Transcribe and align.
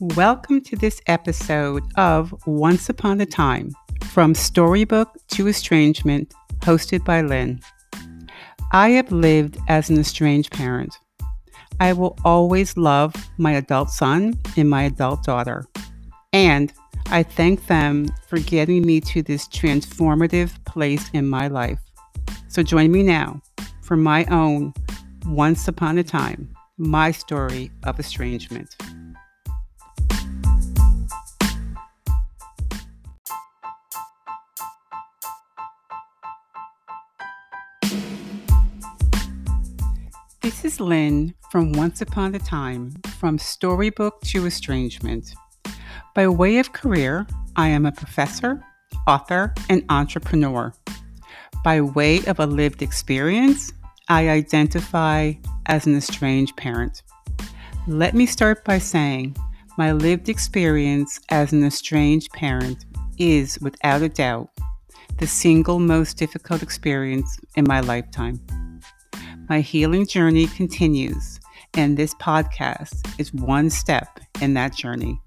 Welcome 0.00 0.60
to 0.60 0.76
this 0.76 1.00
episode 1.08 1.82
of 1.96 2.32
Once 2.46 2.88
Upon 2.88 3.20
a 3.20 3.26
Time 3.26 3.72
From 4.04 4.32
Storybook 4.32 5.08
to 5.30 5.48
Estrangement, 5.48 6.32
hosted 6.60 7.04
by 7.04 7.20
Lynn. 7.20 7.60
I 8.70 8.90
have 8.90 9.10
lived 9.10 9.58
as 9.66 9.90
an 9.90 9.98
estranged 9.98 10.52
parent. 10.52 10.96
I 11.80 11.94
will 11.94 12.16
always 12.24 12.76
love 12.76 13.12
my 13.38 13.50
adult 13.54 13.90
son 13.90 14.38
and 14.56 14.70
my 14.70 14.84
adult 14.84 15.24
daughter. 15.24 15.64
And 16.32 16.72
I 17.06 17.24
thank 17.24 17.66
them 17.66 18.06
for 18.28 18.38
getting 18.38 18.86
me 18.86 19.00
to 19.00 19.20
this 19.20 19.48
transformative 19.48 20.64
place 20.64 21.10
in 21.12 21.26
my 21.26 21.48
life. 21.48 21.80
So 22.46 22.62
join 22.62 22.92
me 22.92 23.02
now 23.02 23.42
for 23.82 23.96
my 23.96 24.26
own 24.26 24.74
Once 25.26 25.66
Upon 25.66 25.98
a 25.98 26.04
Time, 26.04 26.54
my 26.76 27.10
story 27.10 27.72
of 27.82 27.98
estrangement. 27.98 28.76
This 40.60 40.74
is 40.74 40.80
Lynn 40.80 41.34
from 41.52 41.70
Once 41.70 42.00
Upon 42.00 42.34
a 42.34 42.40
Time, 42.40 42.90
from 43.20 43.38
Storybook 43.38 44.20
to 44.22 44.44
Estrangement. 44.44 45.32
By 46.16 46.26
way 46.26 46.58
of 46.58 46.72
career, 46.72 47.28
I 47.54 47.68
am 47.68 47.86
a 47.86 47.92
professor, 47.92 48.64
author, 49.06 49.54
and 49.68 49.84
entrepreneur. 49.88 50.74
By 51.62 51.80
way 51.80 52.24
of 52.24 52.40
a 52.40 52.46
lived 52.46 52.82
experience, 52.82 53.72
I 54.08 54.30
identify 54.30 55.34
as 55.66 55.86
an 55.86 55.94
estranged 55.94 56.56
parent. 56.56 57.02
Let 57.86 58.14
me 58.14 58.26
start 58.26 58.64
by 58.64 58.78
saying 58.78 59.36
my 59.76 59.92
lived 59.92 60.28
experience 60.28 61.20
as 61.28 61.52
an 61.52 61.62
estranged 61.62 62.32
parent 62.32 62.84
is, 63.16 63.60
without 63.60 64.02
a 64.02 64.08
doubt, 64.08 64.50
the 65.18 65.26
single 65.28 65.78
most 65.78 66.16
difficult 66.16 66.64
experience 66.64 67.38
in 67.54 67.64
my 67.64 67.78
lifetime. 67.78 68.40
My 69.48 69.62
healing 69.62 70.06
journey 70.06 70.46
continues, 70.46 71.40
and 71.72 71.96
this 71.96 72.12
podcast 72.16 73.18
is 73.18 73.32
one 73.32 73.70
step 73.70 74.20
in 74.42 74.52
that 74.54 74.76
journey. 74.76 75.22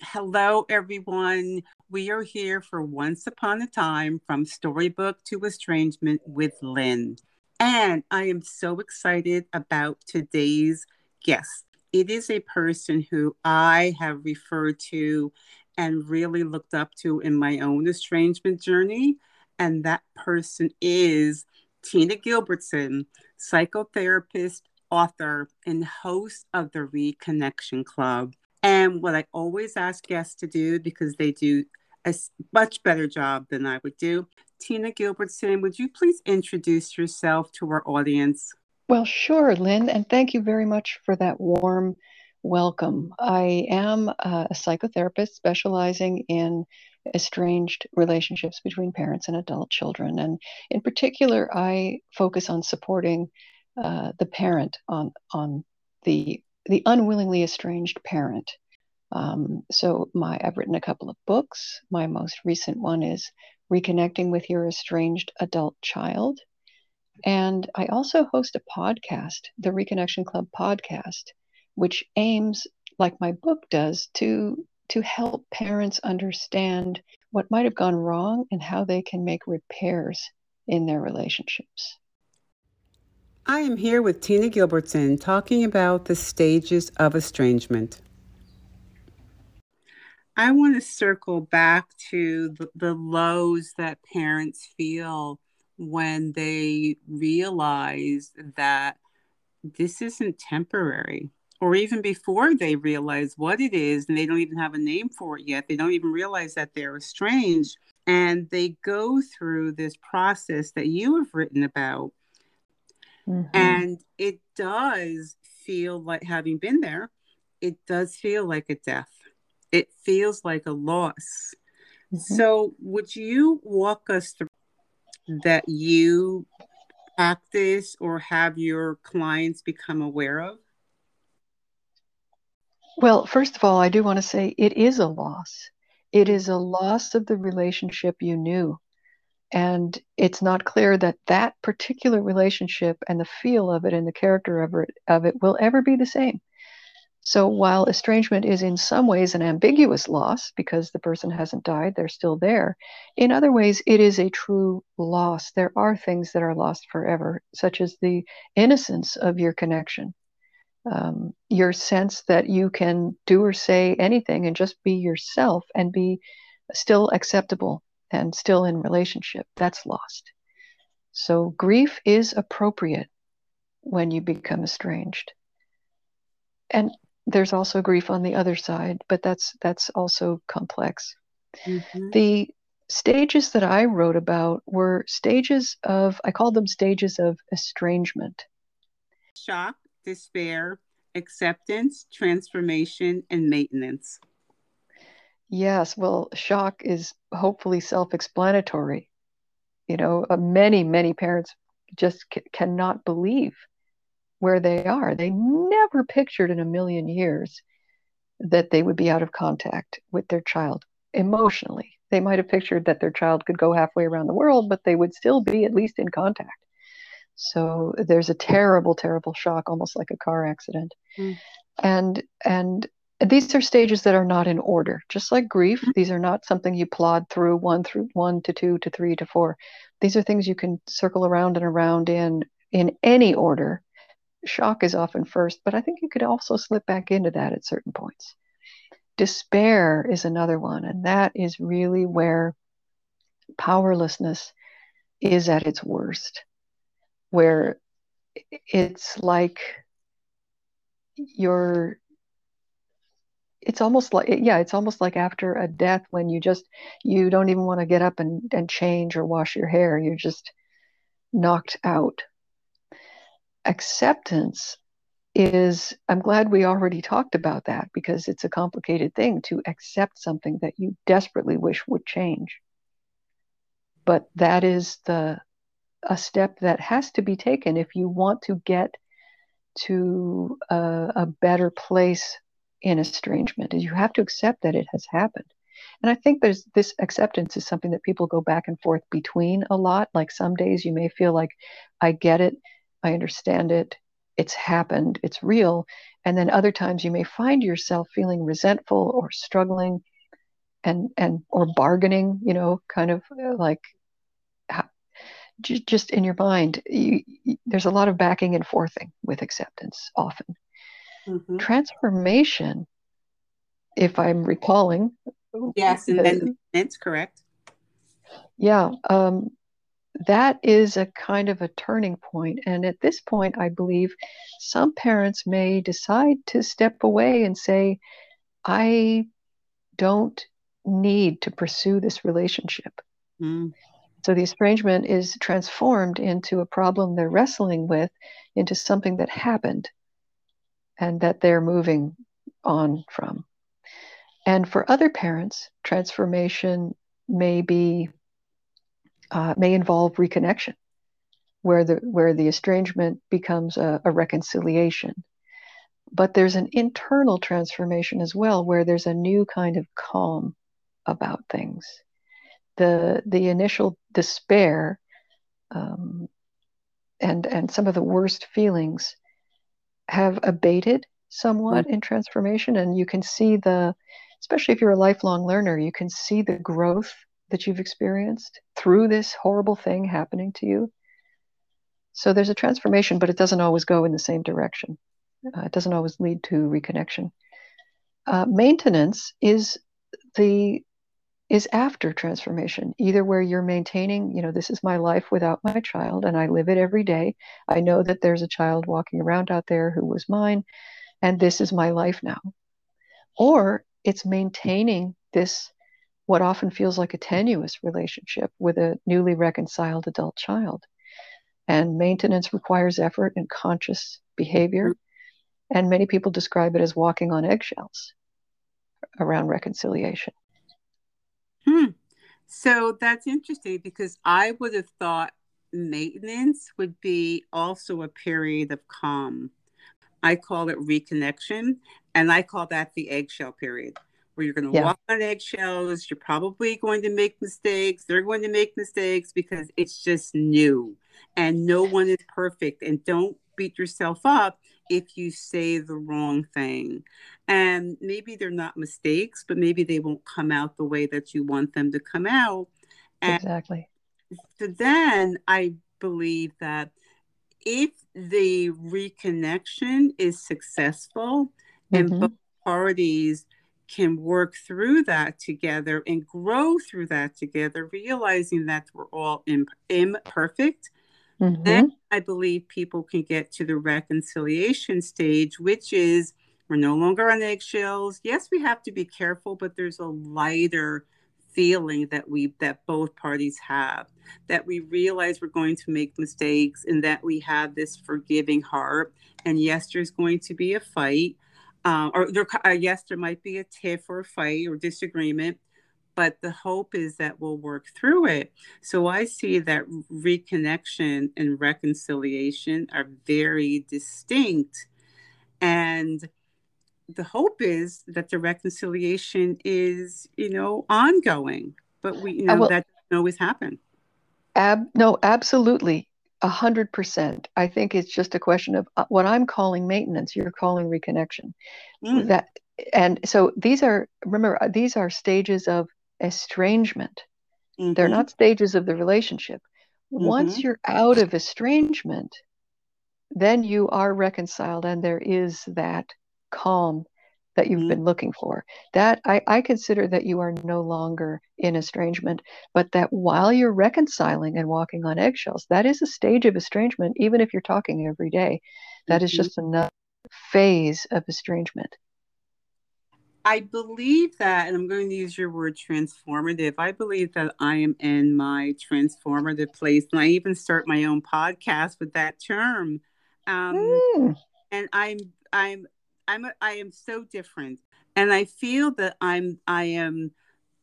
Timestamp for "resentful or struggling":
298.44-300.00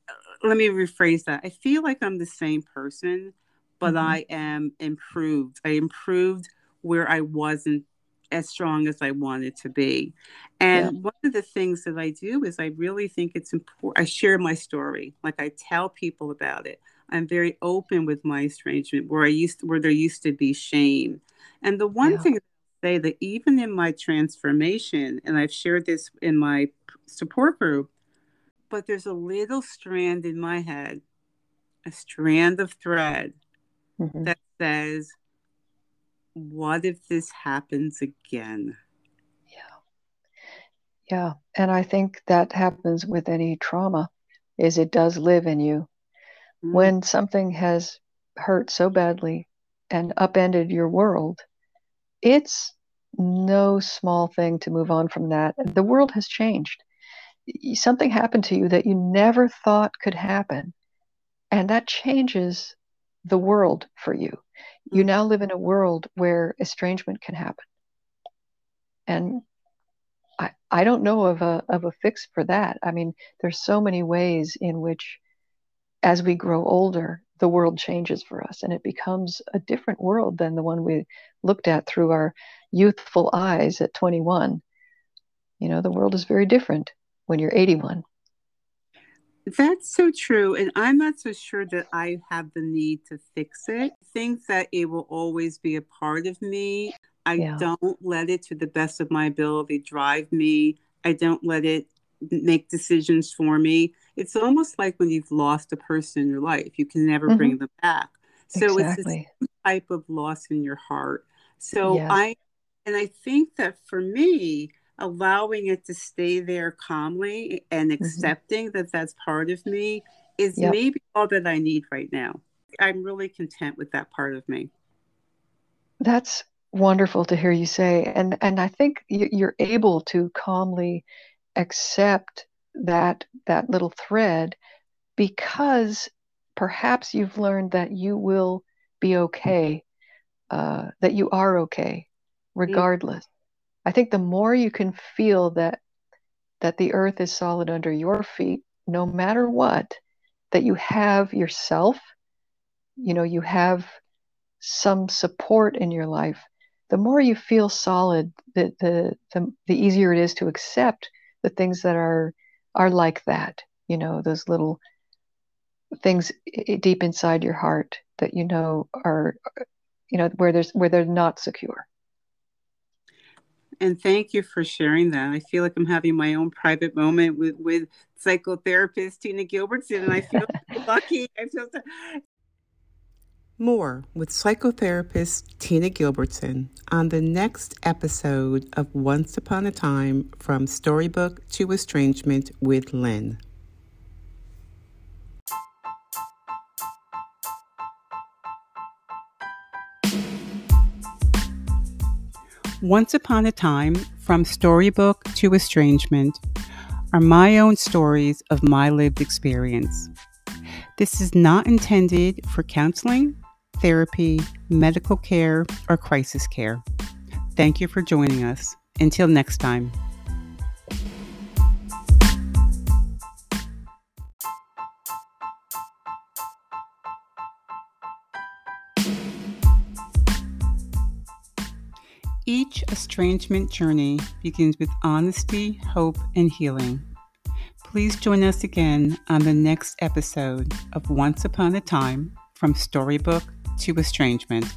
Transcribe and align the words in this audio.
Uh, 0.07 0.47
let 0.47 0.55
me 0.55 0.69
rephrase 0.69 1.25
that. 1.25 1.41
I 1.43 1.49
feel 1.49 1.83
like 1.83 1.97
I'm 2.01 2.17
the 2.17 2.25
same 2.25 2.61
person, 2.61 3.33
but 3.77 3.95
mm-hmm. 3.95 4.07
I 4.07 4.25
am 4.29 4.71
improved. 4.79 5.59
I 5.65 5.71
improved 5.71 6.47
where 6.79 7.09
I 7.09 7.19
wasn't 7.19 7.83
as 8.33 8.49
strong 8.49 8.87
as 8.87 8.97
I 9.01 9.11
wanted 9.11 9.55
to 9.57 9.69
be. 9.69 10.13
And 10.59 10.85
yeah. 10.85 11.01
one 11.01 11.13
of 11.23 11.33
the 11.33 11.41
things 11.41 11.83
that 11.83 11.97
I 11.97 12.09
do 12.09 12.43
is 12.43 12.57
I 12.59 12.67
really 12.75 13.07
think 13.07 13.33
it's 13.35 13.53
important. 13.53 14.01
I 14.01 14.05
share 14.05 14.37
my 14.37 14.55
story, 14.55 15.13
like 15.23 15.39
I 15.39 15.51
tell 15.57 15.89
people 15.89 16.31
about 16.31 16.67
it. 16.67 16.81
I'm 17.09 17.27
very 17.27 17.57
open 17.61 18.05
with 18.05 18.25
my 18.25 18.45
estrangement, 18.45 19.09
where 19.09 19.23
I 19.23 19.29
used 19.29 19.59
to, 19.59 19.67
where 19.67 19.79
there 19.79 19.91
used 19.91 20.23
to 20.23 20.33
be 20.33 20.53
shame. 20.53 21.21
And 21.61 21.79
the 21.79 21.87
one 21.87 22.13
yeah. 22.13 22.17
thing 22.17 22.35
I 22.37 22.87
say 22.87 22.97
that 22.97 23.17
even 23.19 23.59
in 23.59 23.71
my 23.71 23.91
transformation, 23.91 25.21
and 25.23 25.37
I've 25.37 25.53
shared 25.53 25.85
this 25.85 26.09
in 26.21 26.37
my 26.37 26.69
support 27.05 27.59
group, 27.59 27.89
but 28.69 28.87
there's 28.87 29.05
a 29.05 29.13
little 29.13 29.61
strand 29.61 30.25
in 30.25 30.39
my 30.39 30.61
head, 30.61 31.01
a 31.85 31.91
strand 31.91 32.59
of 32.59 32.73
thread 32.73 33.33
mm-hmm. 33.99 34.23
that 34.23 34.39
says, 34.59 35.11
What 36.33 36.85
if 36.85 37.07
this 37.07 37.29
happens 37.31 38.01
again? 38.01 38.75
Yeah. 39.47 39.75
Yeah. 41.09 41.33
And 41.55 41.69
I 41.71 41.83
think 41.83 42.21
that 42.27 42.53
happens 42.53 43.05
with 43.05 43.29
any 43.29 43.55
trauma 43.57 44.09
is 44.57 44.77
it 44.77 44.91
does 44.91 45.17
live 45.17 45.45
in 45.45 45.59
you. 45.59 45.87
Mm-hmm. 46.63 46.73
When 46.73 47.01
something 47.03 47.51
has 47.51 47.99
hurt 48.37 48.69
so 48.69 48.89
badly 48.89 49.47
and 49.89 50.13
upended 50.17 50.71
your 50.71 50.89
world, 50.89 51.39
it's 52.21 52.73
no 53.17 53.79
small 53.79 54.27
thing 54.27 54.59
to 54.59 54.71
move 54.71 54.89
on 54.89 55.07
from 55.07 55.29
that. 55.29 55.55
The 55.57 55.83
world 55.83 56.11
has 56.11 56.27
changed. 56.27 56.81
Something 57.73 58.09
happened 58.09 58.45
to 58.45 58.55
you 58.55 58.69
that 58.69 58.85
you 58.85 58.95
never 58.95 59.49
thought 59.49 59.99
could 60.01 60.15
happen. 60.15 60.73
And 61.51 61.69
that 61.69 61.87
changes 61.87 62.75
the 63.25 63.37
world 63.37 63.87
for 63.95 64.13
you. 64.13 64.37
You 64.93 65.03
now 65.03 65.23
live 65.25 65.41
in 65.41 65.51
a 65.51 65.57
world 65.57 66.07
where 66.15 66.55
estrangement 66.59 67.21
can 67.21 67.35
happen. 67.35 67.65
And 69.07 69.41
I, 70.39 70.51
I 70.69 70.83
don't 70.83 71.03
know 71.03 71.25
of 71.25 71.41
a, 71.41 71.63
of 71.69 71.83
a 71.83 71.91
fix 72.01 72.27
for 72.33 72.43
that. 72.45 72.77
I 72.83 72.91
mean, 72.91 73.13
there's 73.41 73.63
so 73.63 73.81
many 73.81 74.03
ways 74.03 74.57
in 74.59 74.81
which, 74.81 75.19
as 76.01 76.23
we 76.23 76.35
grow 76.35 76.63
older, 76.63 77.21
the 77.39 77.47
world 77.47 77.77
changes 77.77 78.23
for 78.23 78.43
us 78.43 78.63
and 78.63 78.71
it 78.71 78.83
becomes 78.83 79.41
a 79.53 79.59
different 79.59 80.01
world 80.01 80.37
than 80.37 80.55
the 80.55 80.63
one 80.63 80.83
we 80.83 81.05
looked 81.41 81.67
at 81.67 81.85
through 81.85 82.11
our 82.11 82.33
youthful 82.71 83.29
eyes 83.33 83.81
at 83.81 83.93
21. 83.93 84.61
You 85.59 85.69
know, 85.69 85.81
the 85.81 85.91
world 85.91 86.15
is 86.15 86.23
very 86.23 86.45
different 86.45 86.91
when 87.25 87.39
you're 87.39 87.53
81. 87.53 88.03
That's 89.45 89.93
so 89.93 90.11
true. 90.15 90.55
And 90.55 90.71
I'm 90.75 90.97
not 90.97 91.19
so 91.19 91.33
sure 91.33 91.65
that 91.65 91.87
I 91.91 92.19
have 92.29 92.51
the 92.55 92.61
need 92.61 93.05
to 93.07 93.19
fix 93.35 93.65
it. 93.67 93.91
I 93.91 94.05
think 94.13 94.45
that 94.47 94.69
it 94.71 94.89
will 94.89 95.07
always 95.09 95.57
be 95.57 95.75
a 95.75 95.81
part 95.81 96.27
of 96.27 96.41
me. 96.41 96.93
I 97.25 97.35
yeah. 97.35 97.57
don't 97.59 97.97
let 98.01 98.29
it, 98.29 98.43
to 98.43 98.55
the 98.55 98.67
best 98.67 99.01
of 99.01 99.11
my 99.11 99.25
ability, 99.25 99.79
drive 99.79 100.31
me. 100.31 100.77
I 101.03 101.13
don't 101.13 101.43
let 101.43 101.65
it 101.65 101.87
make 102.31 102.69
decisions 102.69 103.33
for 103.33 103.59
me. 103.59 103.93
It's 104.15 104.35
almost 104.35 104.79
like 104.79 104.97
when 104.97 105.09
you've 105.09 105.31
lost 105.31 105.73
a 105.73 105.77
person 105.77 106.23
in 106.23 106.29
your 106.29 106.41
life, 106.41 106.73
you 106.77 106.85
can 106.85 107.05
never 107.05 107.27
mm-hmm. 107.27 107.37
bring 107.37 107.57
them 107.57 107.69
back. 107.81 108.09
So 108.47 108.77
exactly. 108.77 109.27
it's 109.41 109.49
a 109.49 109.69
type 109.69 109.91
of 109.91 110.05
loss 110.07 110.45
in 110.51 110.63
your 110.63 110.75
heart. 110.75 111.25
So 111.57 111.95
yes. 111.95 112.07
I, 112.09 112.35
and 112.85 112.95
I 112.95 113.07
think 113.07 113.55
that 113.57 113.77
for 113.85 113.99
me, 113.99 114.71
allowing 114.97 115.67
it 115.67 115.85
to 115.85 115.93
stay 115.93 116.39
there 116.39 116.71
calmly 116.71 117.65
and 117.71 117.91
mm-hmm. 117.91 118.03
accepting 118.03 118.67
mm-hmm. 118.67 118.77
that 118.77 118.91
that's 118.91 119.15
part 119.25 119.49
of 119.49 119.65
me 119.65 120.03
is 120.37 120.57
yep. 120.57 120.71
maybe 120.71 121.01
all 121.15 121.27
that 121.27 121.47
I 121.47 121.59
need 121.59 121.83
right 121.91 122.09
now. 122.11 122.39
I'm 122.79 123.03
really 123.03 123.29
content 123.29 123.77
with 123.77 123.91
that 123.91 124.09
part 124.11 124.35
of 124.35 124.47
me. 124.49 124.69
That's 125.99 126.43
wonderful 126.71 127.25
to 127.25 127.35
hear 127.35 127.51
you 127.51 127.67
say, 127.67 128.03
and 128.03 128.37
and 128.41 128.59
I 128.59 128.67
think 128.67 129.03
you're 129.07 129.55
able 129.59 130.01
to 130.01 130.31
calmly 130.33 131.05
accept 131.55 132.47
that 132.73 133.25
that 133.45 133.69
little 133.69 133.93
thread 133.95 134.55
because 135.15 136.09
perhaps 136.55 137.13
you've 137.13 137.37
learned 137.37 137.71
that 137.71 137.91
you 137.91 138.17
will 138.17 138.63
be 138.99 139.17
okay 139.17 139.83
uh, 140.49 140.87
that 141.01 141.13
you 141.13 141.29
are 141.29 141.59
okay 141.59 142.07
regardless 142.55 143.27
i 143.85 143.91
think 143.91 144.11
the 144.11 144.17
more 144.17 144.53
you 144.53 144.71
can 144.71 144.93
feel 145.15 145.51
that 145.51 145.79
that 146.61 146.77
the 146.77 146.93
earth 146.93 147.19
is 147.19 147.31
solid 147.31 147.69
under 147.69 147.91
your 147.91 148.23
feet 148.23 148.61
no 148.87 149.05
matter 149.05 149.49
what 149.49 149.93
that 150.51 150.63
you 150.63 150.75
have 150.75 151.33
yourself 151.33 151.97
you 152.95 153.13
know 153.13 153.23
you 153.23 153.41
have 153.41 153.85
some 154.59 155.09
support 155.09 155.75
in 155.75 155.91
your 155.91 156.05
life 156.05 156.41
the 156.89 156.97
more 156.97 157.19
you 157.19 157.35
feel 157.35 157.69
solid 157.69 158.31
the 158.55 158.73
the 158.79 159.13
the, 159.33 159.53
the 159.67 159.75
easier 159.75 160.13
it 160.13 160.19
is 160.19 160.33
to 160.35 160.47
accept 160.47 161.09
the 161.41 161.49
things 161.49 161.81
that 161.81 161.95
are 161.95 162.33
are 162.75 162.89
like 162.89 163.23
that 163.25 163.61
you 163.87 163.97
know 163.97 164.21
those 164.21 164.47
little 164.47 164.79
things 166.01 166.31
deep 166.79 167.03
inside 167.03 167.43
your 167.43 167.53
heart 167.53 167.97
that 168.19 168.33
you 168.33 168.45
know 168.45 168.87
are 169.03 169.35
you 170.09 170.17
know 170.17 170.29
where 170.35 170.51
there's 170.51 170.71
where 170.71 170.89
they're 170.89 171.05
not 171.05 171.39
secure 171.39 171.87
and 173.83 174.01
thank 174.01 174.33
you 174.33 174.41
for 174.41 174.63
sharing 174.63 175.11
that 175.11 175.29
i 175.31 175.39
feel 175.39 175.63
like 175.63 175.73
i'm 175.77 175.85
having 175.85 176.15
my 176.15 176.33
own 176.33 176.49
private 176.49 176.95
moment 176.95 177.37
with 177.37 177.55
with 177.59 177.83
psychotherapist 178.23 179.19
tina 179.19 179.43
gilbertson 179.43 180.03
and 180.03 180.13
i 180.13 180.21
feel 180.21 180.45
lucky 180.87 181.27
i 181.37 181.45
feel 181.45 181.67
so, 181.71 181.81
more 183.59 184.03
with 184.15 184.29
psychotherapist 184.29 185.57
Tina 185.59 185.89
Gilbertson 185.89 186.69
on 186.91 187.09
the 187.09 187.21
next 187.21 187.75
episode 187.83 188.67
of 188.73 188.93
Once 188.95 189.37
Upon 189.37 189.67
a 189.67 189.71
Time 189.71 190.31
from 190.39 190.65
Storybook 190.65 191.47
to 191.49 191.71
Estrangement 191.71 192.51
with 192.59 192.93
Lynn. 192.93 193.37
Once 202.83 203.13
Upon 203.13 203.45
a 203.45 203.51
Time 203.53 203.95
from 204.19 204.43
Storybook 204.43 205.23
to 205.35 205.53
Estrangement 205.53 206.37
are 207.13 207.21
my 207.21 207.57
own 207.57 207.77
stories 207.77 208.43
of 208.49 208.61
my 208.61 208.89
lived 208.89 209.21
experience. 209.21 210.09
This 210.97 211.21
is 211.21 211.33
not 211.33 211.65
intended 211.65 212.41
for 212.49 212.61
counseling 212.61 213.37
therapy, 213.77 214.41
medical 214.67 215.15
care, 215.15 215.65
or 215.87 215.95
crisis 215.95 216.45
care. 216.47 216.83
Thank 217.55 217.79
you 217.79 217.87
for 217.87 218.01
joining 218.01 218.43
us. 218.43 218.75
Until 218.99 219.29
next 219.29 219.59
time. 219.59 219.89
Each 232.55 232.83
estrangement 232.91 233.71
journey 233.71 234.19
begins 234.43 234.77
with 234.77 234.91
honesty, 235.01 235.81
hope, 235.91 236.19
and 236.35 236.51
healing. 236.51 237.01
Please 237.83 238.15
join 238.15 238.43
us 238.43 238.63
again 238.63 239.17
on 239.27 239.41
the 239.41 239.55
next 239.55 239.95
episode 240.01 240.71
of 240.93 241.09
Once 241.09 241.45
Upon 241.45 241.73
a 241.73 241.81
Time 241.81 242.31
from 242.53 242.75
Storybook 242.75 243.41
to 243.79 243.95
estrangement. 243.95 244.67